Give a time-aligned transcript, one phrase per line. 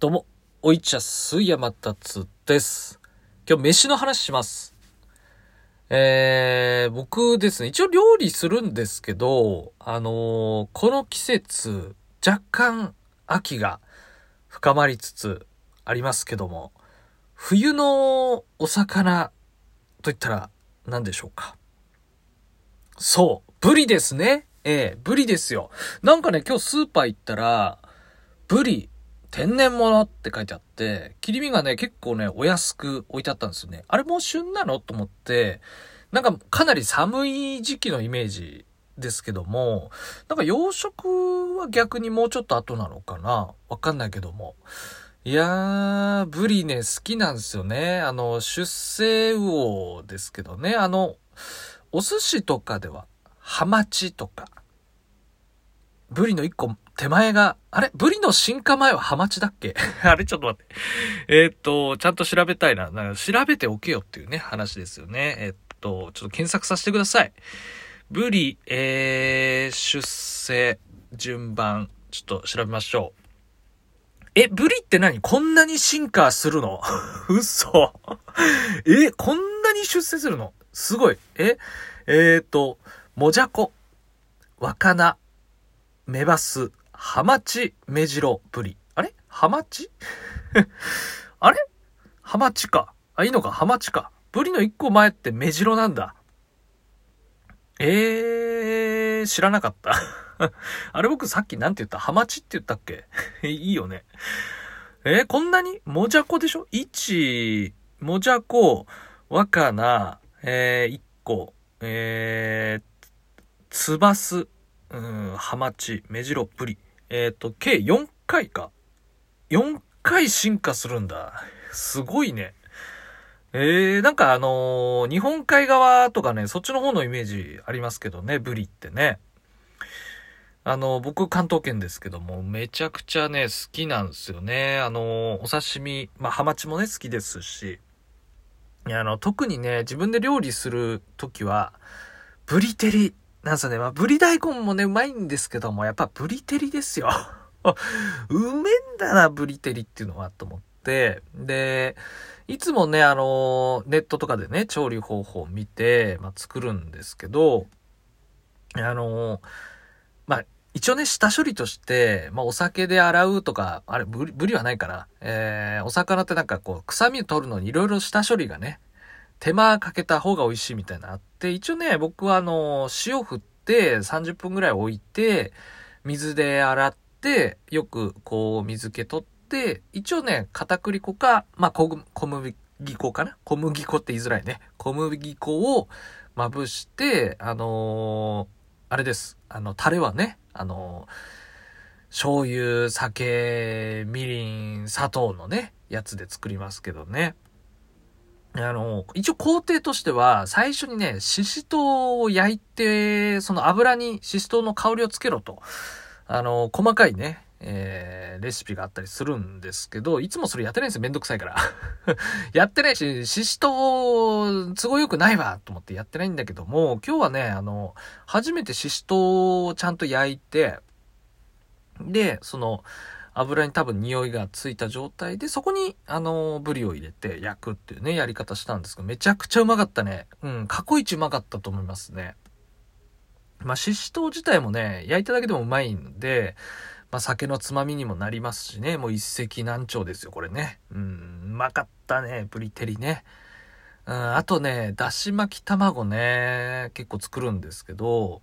[0.00, 0.24] どうも、
[0.62, 2.98] おいちゃす山達です。
[3.46, 4.74] 今日飯の話します。
[5.90, 11.94] えー、僕ですね、一応料理するんですけど、あのーこの季節、
[12.26, 12.94] 若干
[13.26, 13.78] 秋が
[14.48, 15.46] 深まりつつ
[15.84, 16.72] ありますけども、
[17.34, 19.30] 冬のお魚
[20.00, 20.48] といったら
[20.86, 21.58] 何でしょうか。
[22.96, 24.46] そう、ブリですね。
[24.64, 25.68] ええブリですよ。
[26.02, 27.78] なんかね、今日スーパー行ったら、
[28.48, 28.88] ブリ、
[29.30, 33.84] 天然物って書いてあって、切り身がね、結構ね、お安く置いてあったんですよね。
[33.86, 35.60] あれもう旬なのと思って、
[36.10, 38.64] なんかかなり寒い時期のイメージ
[38.98, 39.90] ですけども、
[40.28, 43.54] なんか養殖は逆にもうちょっと後なのかな？
[43.68, 44.56] わかんないけども。
[45.22, 48.00] いやー、ブリね、好きなんですよね。
[48.00, 50.74] あの、出世魚ですけどね。
[50.74, 51.16] あの、
[51.92, 53.06] お寿司とかでは、
[53.38, 54.46] ハマチとか、
[56.10, 57.90] ブリの一個手前が、あれ？
[57.94, 59.74] ブリの進化前はハマチだっけ？
[60.04, 60.26] あれ？
[60.26, 60.74] ちょっと待って。
[61.28, 62.90] えーっと、ちゃんと調べたいな。
[62.90, 65.36] なんか調べておけよっていうね、話ですよね。
[65.38, 67.32] えーっと、ちょっと検索させてください。
[68.10, 70.78] ブリ、えー、出世、
[71.14, 73.20] 順番、ちょっと調べましょう。
[74.34, 75.20] え、ブリって何？
[75.20, 76.82] こんなに進化するの？
[77.30, 77.94] 嘘。
[78.84, 80.52] え、こんなに出世するの？
[80.74, 81.18] すごい。
[81.36, 81.56] え、
[82.06, 82.76] えーっと、
[83.16, 83.72] もじゃこ、
[84.58, 85.16] わかな、
[86.06, 86.70] メバス、
[87.02, 88.76] ハマチ、メジロ、ブリ。
[88.94, 89.14] あれ？
[89.26, 89.90] ハマチ？
[91.40, 91.66] あれ？
[92.20, 92.92] ハマチか。
[93.16, 94.10] あ、いいのか、ハマチか。
[94.32, 96.14] ブリの一個前ってメジロなんだ。
[97.78, 99.94] えー、知らなかった。
[100.92, 101.98] あれ僕さっきなんて言った？
[101.98, 103.06] ハマチって言ったっけ？
[103.48, 104.04] いいよね。
[105.04, 108.84] えーこんなにもじゃこでしょ ?1、もじゃこ、
[109.30, 113.06] わかな、えー、1個、えー、
[113.70, 114.46] つばす、
[114.90, 116.76] うん、ハマチ、メジロ、ブリ。
[117.10, 118.70] えっ、と、計4回か。
[119.50, 121.42] 4回進化するんだ。
[121.72, 122.54] すごいね。
[123.52, 129.18] えー、なんかあのー日本海側とかね、そっちの方のイメージありますけどね、ブリってね。
[130.62, 134.78] あの、僕関東圏ですけども、めちゃくちゃね、好きなんですよね。
[134.78, 137.80] あの、お刺身、まあ、ハマチもね、好きですし。
[138.86, 141.72] いやあの、特にね、自分で料理するときは、
[142.46, 143.78] ブリ照り、なんすよね。
[143.78, 147.08] まあ、ブリ大根もね、うまいんですけども、やっぱブリ照りですよ。
[148.28, 148.64] うめん
[148.98, 151.22] だな、ブリ照りっていうのは、と思って。
[151.34, 151.96] で、
[152.48, 157.66] いつもね、あの、ネットとかでね、調理方法を見て、まあ、作るんですけど、
[158.74, 159.40] あの、
[160.26, 165.08] まあ、一応ね、下処理として、まあ、お酒で洗うとか、あれ、ブリ、ブリはないかな。
[165.20, 168.80] えー、お魚ってなんかこう、臭みを取るのにいろいろ下処理がね、
[169.40, 175.52] 手間かけた方が美味しいみたいなあって、一応ね、僕はあの、塩振って30分ぐらい置いて、
[176.04, 182.54] 水で洗って、よくこう、水気取って、一応ね、片栗粉か、まあ、小ぐ小麦
[182.96, 183.36] 粉かな？
[183.44, 184.60] 小麦粉って言いづらいね。
[184.76, 185.88] 小麦粉を
[186.34, 188.60] まぶして、あのー
[188.92, 189.38] あれです。
[189.48, 191.12] あの、タレはね、あのー
[192.10, 197.36] 醤油、酒、みりん、砂糖のね、やつで作りますけどね。
[198.54, 201.80] あの、一応工程としては、最初にね、シシトウ
[202.22, 205.62] を焼いて、その油にシシトウの香りをつけろと、
[206.26, 211.02] あの、細かいね、えー、レシピがあったりするんですけど、いつもそれやってないんですよ。
[211.02, 211.56] めんどくさいから。
[212.52, 217.94] やってないし、シシトウ、都合よくないわ、と思ってやってないんだけども、今日はね、あの、
[218.26, 220.80] 初めてシシトウをちゃんと焼いて、
[222.00, 222.82] で、その、
[223.34, 230.26] 油に多分匂いがついた状態で、そこに、あの、ブリを入れて焼くっていうね、やり方したんですけど、めちゃくちゃうまかったね。
[230.42, 232.34] うん、過去一うまかったと思いますね。
[233.60, 236.56] まあ、シシトウ自体もね、焼いただけでもうまいんで、
[237.10, 240.80] まあ、酒のつまみにもなりますしね、もう一石何鳥ですよ、これね。
[240.90, 243.24] うん、うまかったね、ブリ照りね。
[244.06, 248.42] うん、あとね、だし巻き卵ね、結構作るんですけど、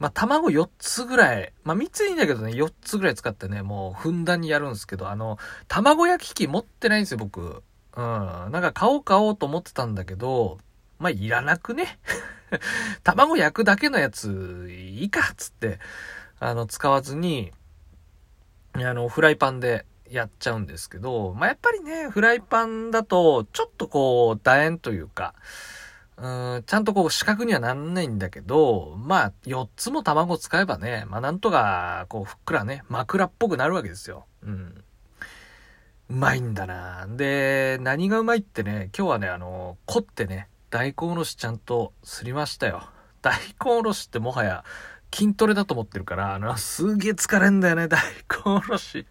[0.00, 5.38] まあ、卵4つぐらい、まあ、3ついいんだけどね、4つぐらい使ってね、もうふんだんにやるんですけど、あの、
[5.68, 7.62] 卵焼き器持ってないんですよ、僕。
[7.96, 8.02] うん。
[8.02, 10.58] なんか買おう買おうと思ってたんだけど、
[10.98, 11.98] まあ、いらなくね？
[13.04, 15.78] 卵焼くだけのやつ、いいかつって、
[16.38, 17.52] あの、使わずに、
[18.72, 25.34] あの、フライパンでやっちゃうんですけど、まあ、やっぱりね、フライパンだと、ちょっとこう、楕円というか、
[26.20, 34.26] うん、ちゃんとこう四角にはなんないんだけど、まあ、4つも卵使えばね、まあなんとか、こう、ふっくらね、枕っぽくなるわけですよ。
[34.42, 34.84] うん。
[36.10, 42.82] うまいんだなで、何がうまいってね、今日はね、あの、凝ってね、大根おろしちゃんとすりましたよ。
[43.22, 44.64] 大根おろしってもはや
[45.14, 47.98] 筋トレだと思ってるから、あの、すげえ疲れんだよね、大
[48.44, 49.06] 根おろし。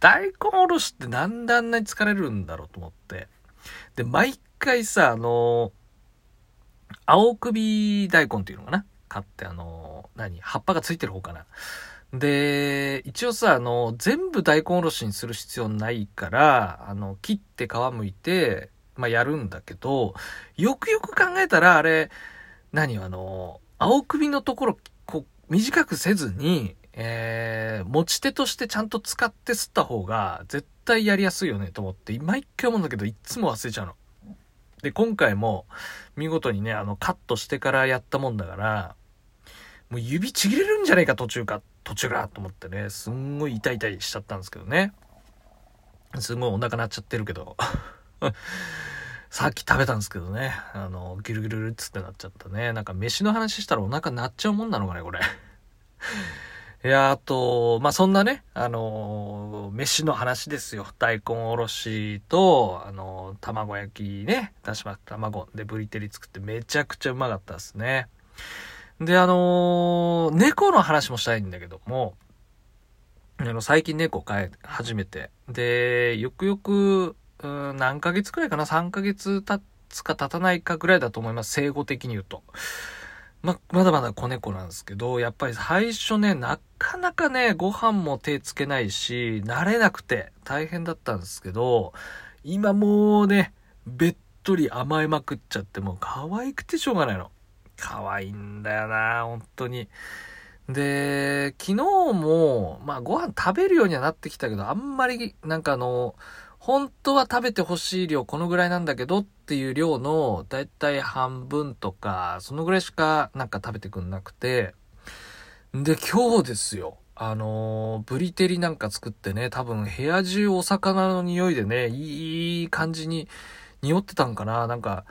[0.00, 3.28] 大根おろしってなんであんなに疲れるんだろうと思って。
[3.94, 5.72] で、毎回さ、あの
[7.06, 8.84] 青首大根っていうのかな？
[9.08, 10.40] 買って、あの何？
[10.40, 11.46] 葉っぱがついてる方かな。
[12.12, 20.14] で、一応さ、あの、全部大根おろしにする必要ないから、あの、切って皮むいて、まあ、やるんだけど、
[20.56, 22.10] よくよく考えたら、あれ、
[22.72, 22.98] 何？
[22.98, 33.94] あの、青首のところ、こう、短くせずに、えー、持ち手としてちゃんと使って吸った方が、絶対やりやすいよね、と思って、毎回思うんだけど、いつも忘れちゃうの。
[34.82, 35.66] で、今回も、
[36.16, 38.94] 見事にね、あの、カットしてからやったもんだから、
[39.90, 44.92] もう指ちぎれるんじゃないか、途中か、途中からと思ってね、すんごい痛々しちゃったんですけどね。
[46.18, 47.56] すごいお腹鳴っちゃってるけど。
[49.30, 50.54] さっき食べたんですけどね。
[50.74, 52.72] あの、ギルギルルっつってなっちゃったね。
[52.72, 55.20] なんか飯の話したらお腹鳴っちゃうもんなのかね、これ。
[56.82, 60.86] いや、あと、まあ、そんなね、あの飯の話ですよ。
[60.98, 68.08] 大根おろしと、あの卵焼きね、だし巻き卵でブリテリ作ってめちゃくちゃうまかったですね。
[68.98, 72.14] で、あのー、猫の話もしたいんだけども、
[73.36, 81.52] あの、最近猫飼い始めて、で、よくよく、何ヶ月くらいかな ?3 ヶ月経つか経たないかぐらいだと思います。
[81.52, 82.42] 生後的に言うと。
[83.42, 91.92] ま、まだまだ子猫なんですけど、やっぱり最初ね、なかなかね、ご飯も手つけないし、慣れなくて大変だったんですけど、
[92.44, 93.54] 今もうね、
[93.86, 97.30] べっとり甘えまくっちゃって、もう可愛くてしょうがないの。
[97.76, 99.88] 可愛いんだよな、本当に。
[100.68, 106.14] で、昨日も、まあご飯食べるようにはなってきたけど、あんまり、なんかあの、
[106.58, 114.76] 本当は食べてほしい量このぐらいなんだけどっていう量のだいたい半分とか、そのぐらいしかなんか食べてくんなくて、
[115.74, 116.98] で、今日ですよ。
[117.16, 123.28] あのブリテリなんか作ってね、多分部屋中お魚の匂いでね、いい感じに
[123.82, 125.04] 匂ってたんかななんか、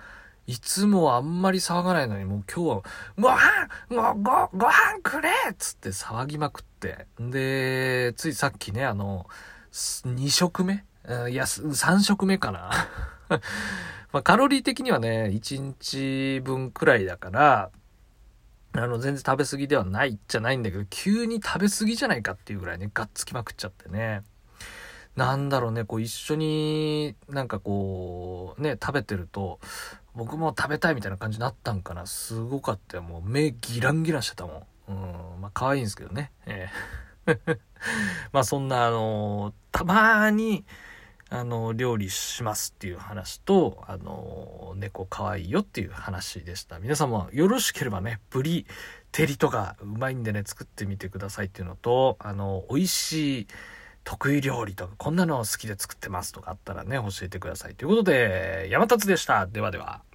[0.47, 2.83] いつもあんまり騒がないのに、もう今日は、
[3.19, 7.07] ご飯ご、ご、ご飯くれっつって騒ぎまくって。
[7.19, 9.27] で、ついさっきね、あの、
[9.73, 10.85] 2食目？
[11.29, 12.71] いや、3食目かな。
[14.11, 17.71] まあ、カロリー的にはね、1日分くらいだから、
[18.73, 24.23] あの、全然食べ過ぎではないじゃないんだけど、急に食べ過ぎじゃないかっていうぐらいね、がっつきまくっちゃってね。
[25.15, 29.59] なんだろうね、こう一緒になんかこう、ね、食べてると、
[30.15, 32.05] 僕も食べたいみたいな感じになったんかな。
[32.05, 33.03] すごかったよ。
[33.03, 34.91] もう目ギランギランしてたもん。
[34.91, 35.41] うん。
[35.41, 36.31] まあ可愛いんですけどね。
[36.45, 37.59] えー、
[38.31, 40.65] まあそんなあのー、たまーに、
[41.31, 46.79] あの、料理しますっていう話と、あの、猫可愛いよっていう話でした。
[46.79, 48.65] 皆さんもよろしければね、ブリ、
[49.11, 53.47] 照りとかうまいんでね、作ってみてくださいっていうのと、あの、美味しい、
[54.03, 57.75] 得意料理とか、こんなの好きで作ってますとかあったらね、教えてください。
[57.75, 59.45] ということで、山達でした。
[59.45, 60.08] ではでは。